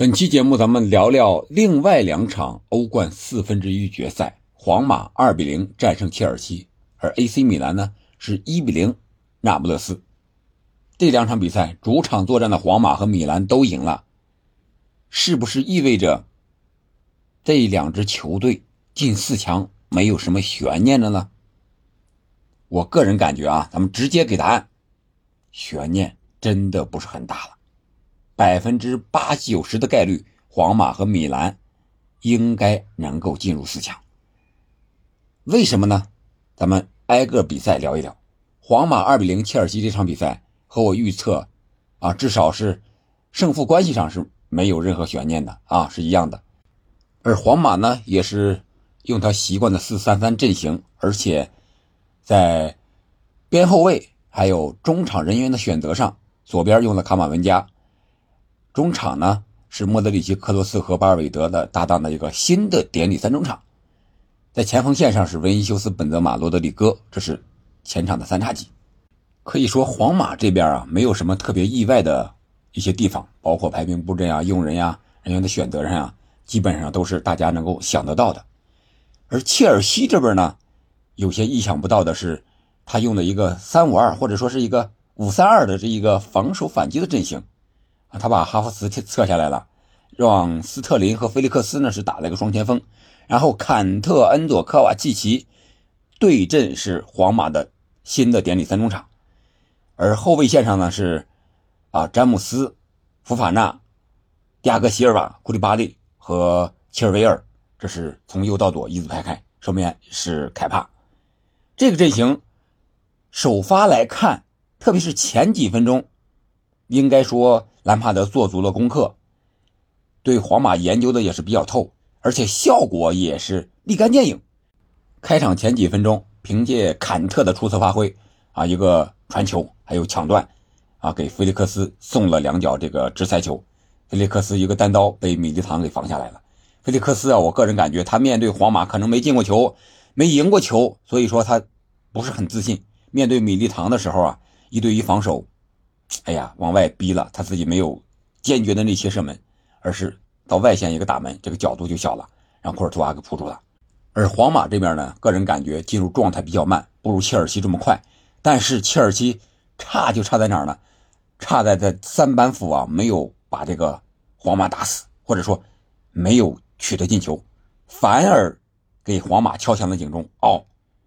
[0.00, 8.96] 本期节目咱们聊聊另外两场欧冠四分之一决赛，皇马二比零战胜切尔西，而 AC 米兰呢是一比零
[9.42, 10.02] 那不勒斯。
[10.96, 14.04] 这两场比赛主场作战的皇马和米兰都赢了，
[15.10, 16.24] 是不是意味着
[17.44, 18.62] 这两支球队
[18.94, 21.28] 进四强没有什么悬念了呢？
[22.68, 24.70] 我个人感觉啊，咱们直接给答案，
[25.52, 27.59] 悬念真的不是很大了。
[28.40, 31.58] 百分之八九十的概率，皇马和米兰
[32.22, 33.94] 应该能够进入四强。
[35.44, 36.04] 为什么呢？
[36.56, 38.16] 咱们挨个比赛聊一聊。
[38.58, 41.48] 皇马二比零切尔西这场比赛和我预测
[41.98, 42.80] 啊，至少是
[43.30, 46.42] 胜负关系上是没有任何悬念的啊，是一样的。
[47.22, 48.62] 而皇马呢，也是
[49.02, 51.50] 用他习惯的四三三阵型，而且
[52.22, 52.74] 在
[53.50, 57.66] 边后卫还有中场人员的选择上，左边用了卡马文加。
[58.72, 63.60] 中场呢是莫德里奇、克罗斯和巴尔韦德的搭档的一个新的典礼三中场，
[64.52, 67.42] 在前锋线上是维尼修斯、本泽马、罗德里戈，这是
[67.82, 68.68] 前场的三叉戟。
[69.42, 72.32] 可以说皇马这边啊没有什么特别意外的
[72.72, 78.44] 一些地方，包括排兵布阵啊、用人呀、人员的选择上啊，基本上都是大家能够想得到的。
[79.28, 80.56] 而切尔西这边呢，
[81.16, 82.44] 有些意想不到的是，
[82.86, 87.42] 他用的一个三五二或者说是一个五三二的这一个防守反击的阵型。
[88.10, 89.66] 啊，他把哈弗茨撤下来了，
[90.10, 92.80] 让斯特林和菲利克斯呢是打了一个双前锋，
[93.26, 95.46] 然后坎特、恩佐、科瓦契奇
[96.18, 97.70] 对阵是皇马的
[98.04, 99.06] 新的典礼三中场，
[99.96, 101.26] 而后卫线上呢是
[101.92, 102.76] 啊詹姆斯、
[103.22, 103.80] 福法纳、
[104.60, 107.44] 迪亚戈席尔瓦、库利巴利和切尔维尔，
[107.78, 110.90] 这是从右到左一字排开，上面是凯帕。
[111.76, 112.42] 这个阵型
[113.30, 114.44] 首发来看，
[114.80, 116.08] 特别是前几分钟，
[116.90, 117.66] 应该说。
[117.82, 119.14] 兰帕德做足了功课，
[120.22, 124.38] 对皇马研究的也是比较透，而且效果也是立竿见影。
[125.22, 128.14] 开场前几分钟，凭借坎特的出色发挥，
[128.52, 130.46] 啊，一个传球还有抢断，
[130.98, 133.64] 啊，给菲利克斯送了两脚这个直塞球，
[134.08, 136.42] 菲利克斯一个单刀被米利唐给防下来了。
[136.82, 139.74] 菲利克斯啊，我个人感觉他面对皇马可能没进过球，
[140.12, 141.62] 没赢过球，所以说他
[142.12, 142.84] 不是很自信。
[143.10, 144.38] 面对米利唐的时候啊，
[144.68, 145.46] 一对一防守。
[146.24, 148.02] 哎呀，往外逼了，他自己没有
[148.42, 149.38] 坚决的内切射门，
[149.80, 152.28] 而是到外线一个打门，这个角度就小了，
[152.60, 153.60] 让库尔图瓦给扑住了。
[154.12, 158.00] 而皇马这边呢，个人感觉进入状态比较慢，不如切尔西这么快。
[158.42, 159.40] 但是切尔西
[159.78, 160.78] 差就差在哪儿呢？
[161.38, 164.02] 差在在三板斧啊，没有把这个
[164.36, 165.62] 皇马打死，或者说
[166.10, 167.42] 没有取得进球，
[167.86, 168.58] 反而
[169.04, 170.28] 给皇马敲响了警钟。
[170.40, 170.64] 哦，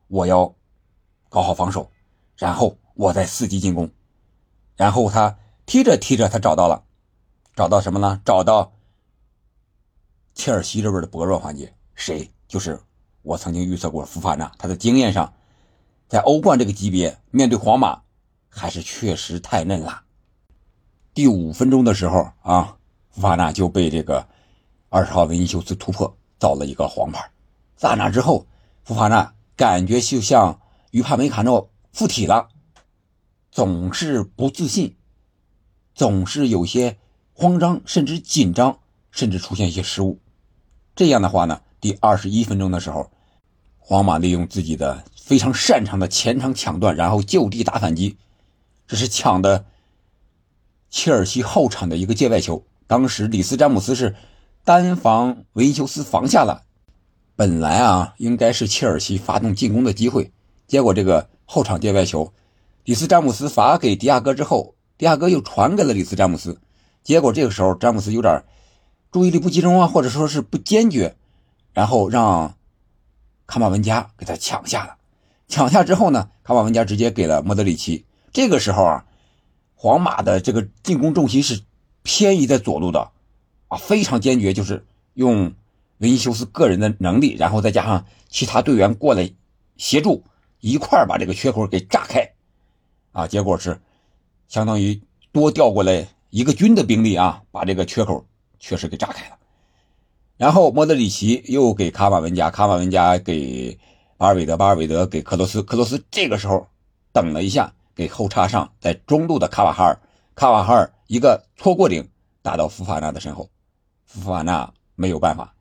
[0.08, 0.56] 我要
[1.30, 1.92] 搞好防守，
[2.38, 3.90] 然后我再伺机进攻。
[4.75, 6.84] 然后他踢着踢着，他找到了，
[7.56, 8.22] 找到什么呢？
[8.25, 8.73] 找到
[10.34, 12.31] 切尔西这边的薄弱环节，谁？
[12.47, 12.79] 就是
[13.22, 15.33] 我曾经预测过福法纳，他的经验上，
[16.07, 18.01] 在欧冠这个级别面对皇马，
[18.50, 20.01] 还是确实太嫩了。
[21.13, 22.78] 第五分钟的时候啊，
[23.12, 24.28] 福法纳就被这个
[24.89, 27.31] 二十号维尼修斯突破，造了一个黄牌。
[27.75, 28.45] 在那之后，
[28.83, 30.59] 福法纳感觉就像
[30.91, 32.50] 于帕梅卡诺附体了。
[33.53, 34.96] 总是不自信，
[35.94, 36.97] 总是有些
[37.34, 38.80] 慌张，甚至紧张，
[39.12, 40.18] 甚至出现一些失误。
[40.96, 43.12] 这样的话呢，第二十一分钟的时候，
[43.78, 48.18] 皇马利用自己的非常擅长的前场抢断，然后就地打反击，
[48.88, 49.66] 这是抢的
[50.90, 52.66] 切尔西后场的一个界外球。
[52.88, 54.16] 当时里斯詹姆斯是
[54.63, 56.63] 单防维尼修斯防下了，
[57.36, 60.31] 本来啊应该是切尔西发动进攻的机会，
[60.66, 62.34] 结果这个后场界外球。
[62.83, 66.59] 里斯詹姆斯罚给迪亚哥之后，迪亚哥又传给了里斯詹姆斯，
[67.01, 68.44] 结果这个时候詹姆斯有点
[69.09, 71.16] 注意力不集中啊，或者说是不坚决，
[71.71, 72.55] 然后让
[73.47, 74.97] 卡马文加给他抢下了。
[75.47, 78.03] 抢下之后呢，卡马文加直接给了莫德里奇。
[78.33, 79.05] 这个时候啊，
[79.75, 81.61] 皇马的这个进攻重心是
[82.01, 83.11] 偏移在左路的，
[83.69, 85.53] 啊，非常坚决，就是用
[86.00, 89.31] 维尼修斯个人的能力，然后再加上其他队员过来
[89.77, 90.25] 协助，
[90.59, 92.29] 一块把这个缺口给炸开。
[93.13, 93.80] 啊，结果是，
[94.50, 95.01] 相当于
[95.31, 98.25] 多调过来一个军的兵力啊，把这个缺口
[98.60, 99.38] 确实给炸开了。
[100.36, 103.77] 然后莫德里奇又给卡瓦文加，卡瓦文加给
[104.18, 106.68] 巴尔韦德，巴尔韦德给克罗斯，克罗斯这个时候
[107.12, 110.01] 等了一下，给后插上在中路的卡瓦哈尔，
[110.33, 112.10] 卡瓦哈尔一个搓过顶
[112.42, 113.48] 打到福法纳的身后，
[114.06, 115.54] 福法纳没有办法，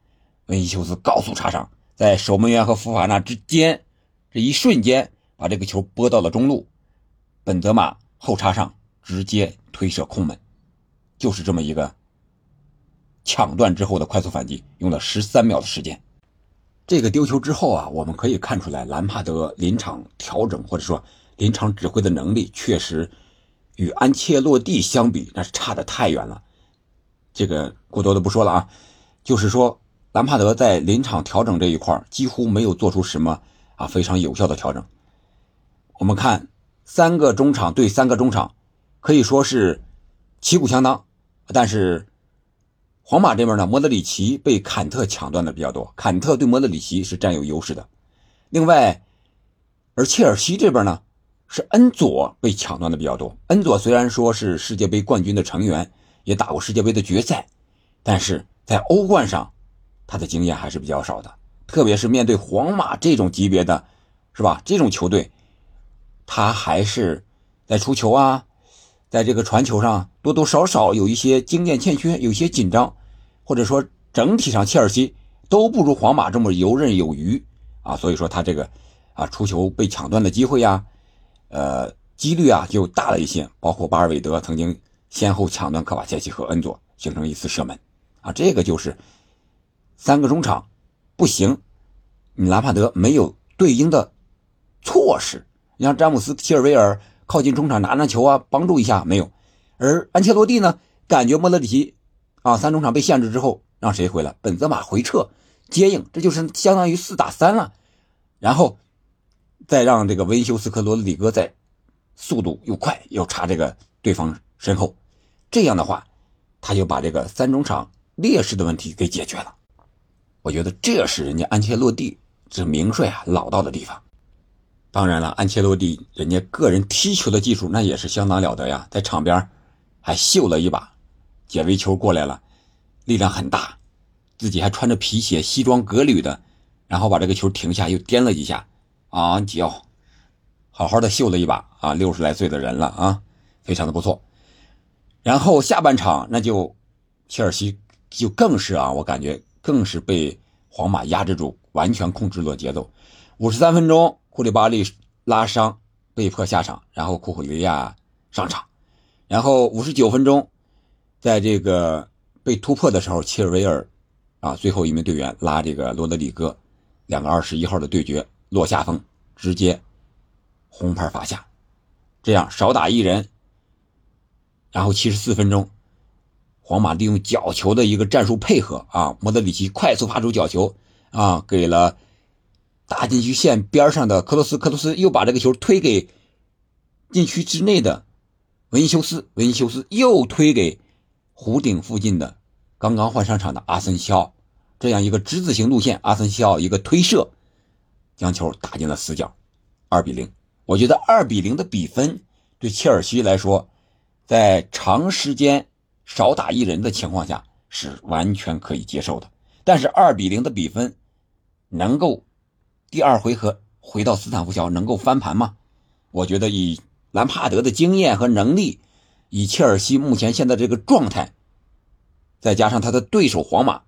[0.46, 3.82] 维尼修斯高速插上，在守门员和福法纳之间
[4.32, 6.66] 这一瞬间把这个球拨到了中路。
[7.44, 10.38] 本泽马后插上，直接推射空门，
[11.18, 11.94] 就是这么一个
[13.24, 16.00] 抢断之后的快速反击，用了十三秒的时间。
[16.86, 21.02] 这个丢球之后啊，我们可以看出来，兰帕德临场调整或者说
[21.36, 23.10] 临场指挥的能力，确实
[23.76, 26.42] 与安切洛蒂相比，那是差的太远了。
[27.32, 28.68] 这个过多的不说了啊，
[29.24, 29.80] 就是说
[30.12, 33.40] 兰帕德在临场调整这一块几乎没有做出什么
[33.76, 34.84] 啊非常有效的调整。
[35.98, 36.48] 我们看
[36.94, 38.52] 三个中场对三个中场，
[39.00, 39.80] 可以说是
[40.42, 41.06] 旗鼓相当，
[41.46, 42.06] 但是。
[43.02, 47.88] 皇马这边呢，莫德里奇被坎特抢断的比较多，坎特对莫德里奇是占有优势的。
[48.50, 49.02] 另外，
[49.94, 51.00] 而切尔西这边呢，
[51.48, 53.38] 是恩佐被抢断的比较多。
[53.46, 55.90] 恩佐虽然说是世界杯冠军的成员，
[56.24, 57.46] 也打过世界杯的决赛，
[58.02, 59.50] 但是在欧冠上，
[60.06, 61.34] 他的经验还是比较少的。
[61.66, 63.82] 特别是面对皇马这种级别的，
[64.34, 64.60] 是吧？
[64.64, 65.30] 这种球队，
[66.34, 67.26] 他还是
[67.67, 68.46] 在出球啊。
[69.11, 72.96] 在这个传球上多多少少有一些经验欠缺，有些紧张，
[73.44, 73.84] 或者说
[74.14, 75.14] 整体上切尔西
[75.50, 77.44] 都不如皇马这么游刃有余
[77.82, 78.70] 啊，所以说他这个
[79.12, 80.82] 啊出球被抢断的机会呀，
[81.49, 83.46] 呃几率啊就大了一些。
[83.61, 84.81] 包括巴尔韦德曾经
[85.11, 87.78] 先后抢断科瓦切奇和恩佐，形成一次射门
[88.23, 88.96] 啊，这个就是
[89.99, 90.67] 三个中场
[91.17, 91.58] 不行，
[92.35, 94.11] 你兰帕德没有对应的
[94.81, 95.44] 措施，
[95.82, 97.00] 你像詹姆斯、齐尔维尔。
[97.26, 99.32] 靠近中场拿拿球啊，帮助一下没有？
[99.79, 100.79] 而安切洛蒂呢？
[101.08, 101.96] 感觉莫德里奇
[102.43, 104.37] 啊，三中场被限制之后，让谁回来？
[104.43, 105.31] 本泽马回撤
[105.70, 107.73] 接应，这就是相当于四打三了。
[108.38, 108.79] 然后
[109.67, 111.50] 再让这个维修斯科罗里戈在
[112.17, 114.94] 速度又快又插这个对方身后，
[115.50, 116.06] 这样的话，
[116.61, 119.55] 他就把这个三中场劣势的问题给解决了。
[120.43, 122.19] 我觉得这是人家安切洛蒂
[122.50, 123.99] 这名帅啊老道的地方。
[124.92, 129.48] 当然了，安切洛蒂人家个人踢球的技术那也是相当了得呀，在场边
[130.02, 130.92] 还秀了一把，
[131.48, 132.42] 解围球过来了，
[133.06, 133.78] 力量很大，
[134.36, 136.42] 自己还穿着皮鞋、西装革履的，
[136.86, 138.66] 然后把这个球停下又颠了一下，
[139.08, 139.86] 啊脚，
[140.70, 143.22] 好好的秀了一把啊，六十来岁的人了啊，
[143.62, 144.22] 非常的不错。
[145.22, 146.76] 然后下半场那就
[147.30, 147.78] 切尔西
[148.10, 152.90] 就更是啊，我感觉更是被皇马压制住，完全控制了节奏。
[153.38, 154.18] 五十三分钟。
[154.34, 154.82] 库里巴利
[155.25, 155.79] 拉伤
[156.14, 157.94] 被迫下场，然后库库雷亚
[158.31, 158.64] 上场，
[159.29, 160.49] 然后五十九分钟，
[161.20, 162.08] 在这个
[162.43, 163.87] 被突破的时候，切尔维尔
[164.40, 166.56] 啊最后一名队员拉这个罗德里戈，
[167.05, 168.99] 两个二十一号的对决落下风，
[169.37, 169.79] 直接
[170.70, 171.44] 红牌罚下，
[172.23, 173.28] 这样少打一人。
[174.70, 175.69] 然后七十四分钟，
[176.62, 180.75] 皇马利用角球的一个战术配合啊，莫德里奇快速发出角球
[181.11, 181.99] 啊，给了。
[182.92, 186.10] 大禁区线边上的克罗斯，克罗斯又把这个球推给
[187.10, 188.04] 禁区之内的
[188.68, 190.78] 文修斯，文修斯又推给
[191.34, 192.36] 弧顶附近的
[192.76, 194.34] 刚刚换上场的阿森西奥，
[194.78, 197.30] 这样一个之字形路线，阿森西奥一个推射，
[198.14, 199.34] 将球打进了死角，
[199.88, 200.30] 二比零。
[200.66, 202.20] 我觉得二比零的比分
[202.58, 203.70] 对切尔西来说，
[204.26, 205.66] 在长时间
[206.04, 209.30] 少打一人的情况下是完全可以接受的，
[209.64, 210.94] 但是二比零的比分
[211.70, 212.22] 能够。
[212.92, 215.56] 第二回合回到斯坦福桥能够翻盘吗？
[216.10, 216.78] 我觉得以
[217.10, 218.80] 兰帕德的经验和能力，
[219.30, 221.32] 以切尔西目前现在这个状态，
[222.38, 223.80] 再加上他的对手皇马，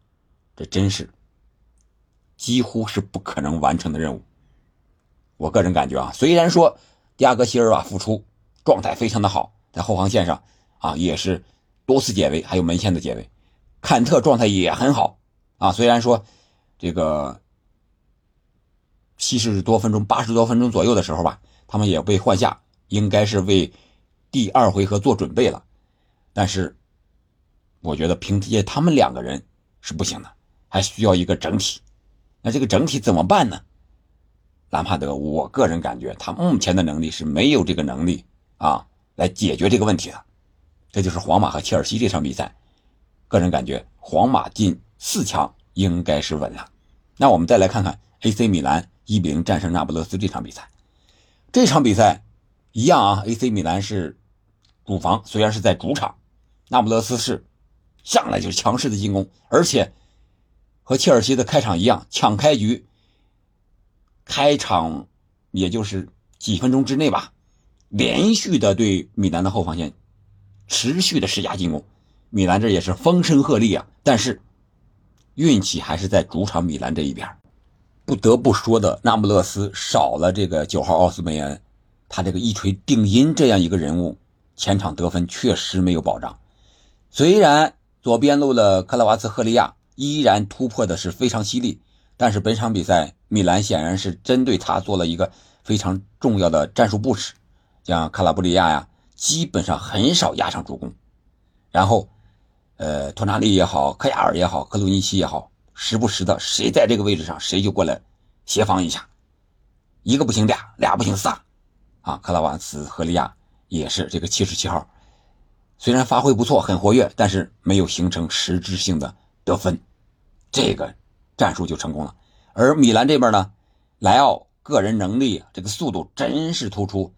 [0.57, 1.11] 这真是
[2.39, 4.23] 几乎是不可能完成的任务。
[5.37, 6.79] 我个人感觉啊，虽然说
[7.19, 8.25] 迪亚戈席尔瓦复出
[8.65, 10.43] 状态非常的好，在后防线上
[10.79, 11.45] 啊也是
[11.85, 13.29] 多次解围，还有门线的解围，
[13.83, 15.19] 坎特状态也很好
[15.59, 16.25] 啊，虽然说
[16.79, 17.43] 这个。
[19.17, 23.73] 七十多分钟、八十多分钟左右的时候吧，他们也被换下，应该是为
[24.31, 25.65] 第二回合做准备了。
[26.33, 26.77] 但是，
[27.81, 29.43] 我觉得凭借他们两个人
[29.81, 30.31] 是不行的，
[30.69, 31.81] 还需要一个整体。
[32.43, 33.61] 那这个整体怎么办呢？
[34.71, 38.25] 兰帕德，我个人感觉他目前的能力是没有这个能力
[38.57, 40.21] 啊来解决这个问题的。
[40.91, 42.55] 这就是皇马和切尔西这场比赛，
[43.29, 46.69] 个人感觉皇马进四强应该是稳了。
[47.17, 48.91] 那我们再来看看 AC 米兰。
[49.07, 50.69] 一比零战胜那不勒斯这场比赛，
[51.53, 52.25] 这场比赛
[52.73, 53.23] 一样啊。
[53.27, 54.19] AC 米兰是
[54.85, 56.17] 主防，虽然是在主场，
[56.69, 57.45] 那不勒斯是
[58.03, 59.93] 上来就是强势的进攻，而且
[60.83, 62.87] 和切尔西的开场一样，抢开局，
[64.25, 65.07] 开场
[65.51, 66.09] 也就是
[66.39, 67.33] 几分钟之内吧，
[67.89, 69.93] 连续的对米兰的后防线
[70.67, 71.85] 持续的施加进攻，
[72.31, 73.87] 米兰这也是风声鹤唳啊。
[74.03, 74.41] 但是
[75.35, 77.29] 运气还是在主场米兰这一边。
[78.05, 81.61] 不得不说的，那不勒斯少了这个九号奥斯梅恩，
[82.09, 84.19] 他这个一锤定音这样一个人物，
[84.57, 86.39] 前场得分确实没有保障。
[87.11, 91.81] 虽然左边路的克拉瓦茨赫利亚依然突破的是非常犀利，
[92.17, 95.33] 但是本场比赛米兰显然是针对他做了一个
[95.63, 97.33] 非常重要的战术布置，
[97.85, 100.93] 像卡拉布里亚呀，基本上很少压上助攻，
[101.71, 102.09] 然后，
[102.77, 108.01] 呃，托纳利也好，科亚尔也好，克鲁尼奇也好，时不时的谁在这个位置上，谁就过来
[108.47, 109.07] 协防一下，
[110.03, 111.43] 一个不行俩，俩不行仨，
[112.01, 113.35] 啊，克拉瓦茨和利亚
[113.69, 114.89] 也是这个七十七号。
[115.77, 119.15] 虽然发挥不错，很活跃，但是没有形成实质性的
[119.45, 119.79] 得分，
[120.51, 120.95] 这个
[121.37, 122.15] 战术就成功了。
[122.53, 123.51] 而米兰这边呢，
[123.99, 127.13] 莱奥个人能力这个速度真是突出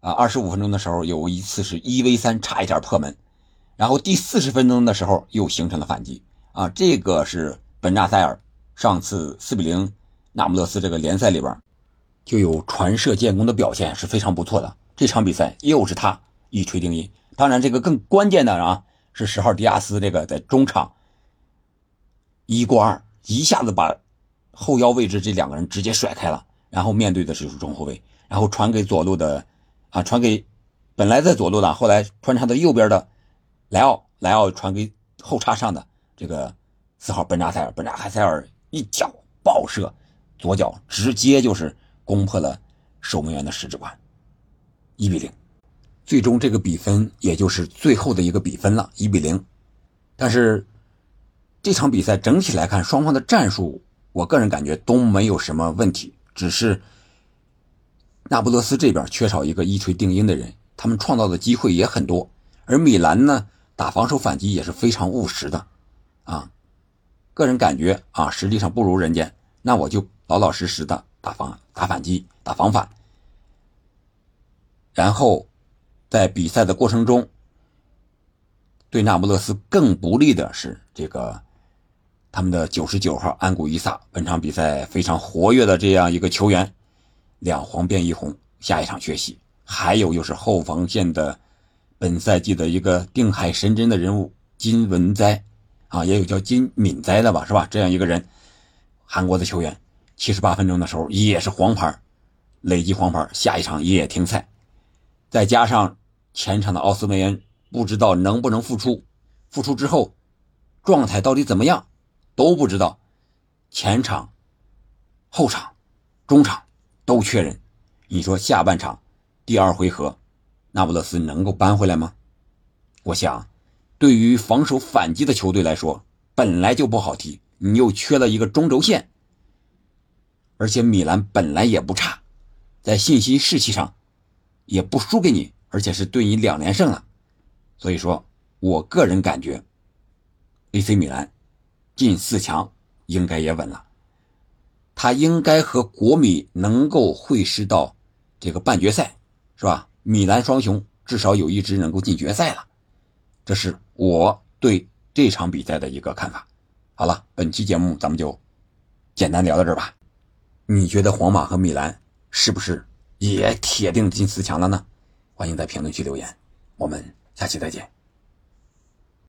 [0.00, 0.10] 啊！
[0.10, 3.16] 二十五分钟的时候有一次是一 v 三，差一点破门，
[3.76, 6.22] 然后第四十分钟的时候又形成了反击
[6.52, 6.68] 啊！
[6.68, 8.40] 这个是本纳塞尔
[8.74, 9.92] 上次四比零
[10.32, 11.54] 那不勒斯这个联赛里边
[12.24, 14.74] 就有传射建功的表现是非常不错的。
[14.96, 17.10] 这场比赛又是他一锤定音。
[17.36, 20.94] 当然，这个更关键的啊，是十号迪亚斯这个在中场
[22.46, 23.94] 一过二，一下子把
[24.52, 29.44] 后腰位置这两个人直接甩开了，然后面对的是中后卫，然后传给左路的
[29.90, 30.42] 啊，传给
[30.96, 33.06] 本来在左路的，后来穿插到右边的
[33.68, 35.86] 莱奥，莱奥传给后插上的
[36.16, 36.54] 这个
[37.04, 39.92] 四号本扎塞尔，本扎塞尔一脚爆射，
[40.38, 42.58] 左脚直接就是攻破了
[43.02, 43.94] 守门员的十指关，
[44.96, 45.30] 一比零。
[46.06, 49.44] 最终这个比分也就是最后的一个比分了，一比零。
[50.16, 50.66] 但是
[51.62, 53.82] 这场比赛整体来看，双方的战术，
[54.12, 56.80] 我个人感觉都没有什么问题，只是
[58.30, 62.30] 那不勒斯这边缺少一个一锤定音的人，他们创造的机会也很多，
[62.64, 63.46] 而米兰呢
[63.76, 65.66] 打防守反击也是非常务实的，
[66.22, 66.50] 啊，
[67.34, 72.88] 个人感觉啊，实际上不如人家，那我就老老实实的打防打反击打防反，
[74.94, 75.46] 然后。
[76.10, 77.28] 在比赛的过程中，
[78.88, 81.42] 对那不勒斯更不利的是这个
[82.30, 86.72] 他们的九十九号安古伊萨，本场比赛非常活跃的这样一个球员，
[87.40, 89.36] 两黄变一红，下一场缺席。
[89.64, 91.36] 还有就是后防线的
[91.98, 95.42] 本赛季的一个定海神针的人物金文哉，
[95.94, 97.68] 啊，也有叫金敏哉的吧，是吧？
[97.70, 98.26] 这样一个人，
[99.04, 99.80] 韩国的球员，
[100.16, 102.00] 七十八分钟的时候也是黄牌，
[102.62, 104.48] 累计黄牌，下一场也停赛，
[105.30, 105.96] 再加上。
[106.36, 109.04] 前场的奥斯梅恩不知道能不能复出，
[109.50, 110.16] 复出之后
[110.82, 111.86] 状态到底怎么样
[112.34, 112.98] 都不知道。
[113.70, 114.32] 前场、
[115.28, 115.74] 后场、
[116.26, 116.60] 中场
[117.04, 117.60] 都缺人，
[118.08, 118.98] 你说下半场
[119.46, 120.18] 第二回合
[120.72, 122.14] 那不勒斯能够扳回来吗？
[123.04, 123.46] 我想，
[123.98, 129.10] 对于防守反击的球队来说，本来就不好踢，你又缺了一个中轴线，
[130.56, 132.22] 而且米兰本来也不差，
[132.82, 133.94] 在信心士气上
[134.66, 135.52] 也不输给你。
[135.70, 137.04] 而且是对你两连胜了，
[137.78, 138.24] 所以说，
[138.60, 139.64] 我个人感觉
[140.70, 141.32] ，AC 米兰
[141.96, 142.72] 进四强
[143.06, 143.84] 应该也稳了。
[144.94, 147.96] 他应该和国米能够会师到
[148.38, 149.16] 这个半决赛，
[149.56, 149.88] 是吧？
[150.04, 152.68] 米兰双雄至少有一支能够进决赛了，
[153.44, 156.46] 这是我对这场比赛的一个看法。
[156.94, 158.38] 好了，本期节目咱们就
[159.14, 159.94] 简单聊到这儿吧。
[160.66, 162.84] 你觉得皇马和米兰是不是
[163.18, 164.84] 也铁定进四强了呢？
[165.34, 166.36] 欢迎在评论区留言，
[166.76, 167.93] 我们下期再见。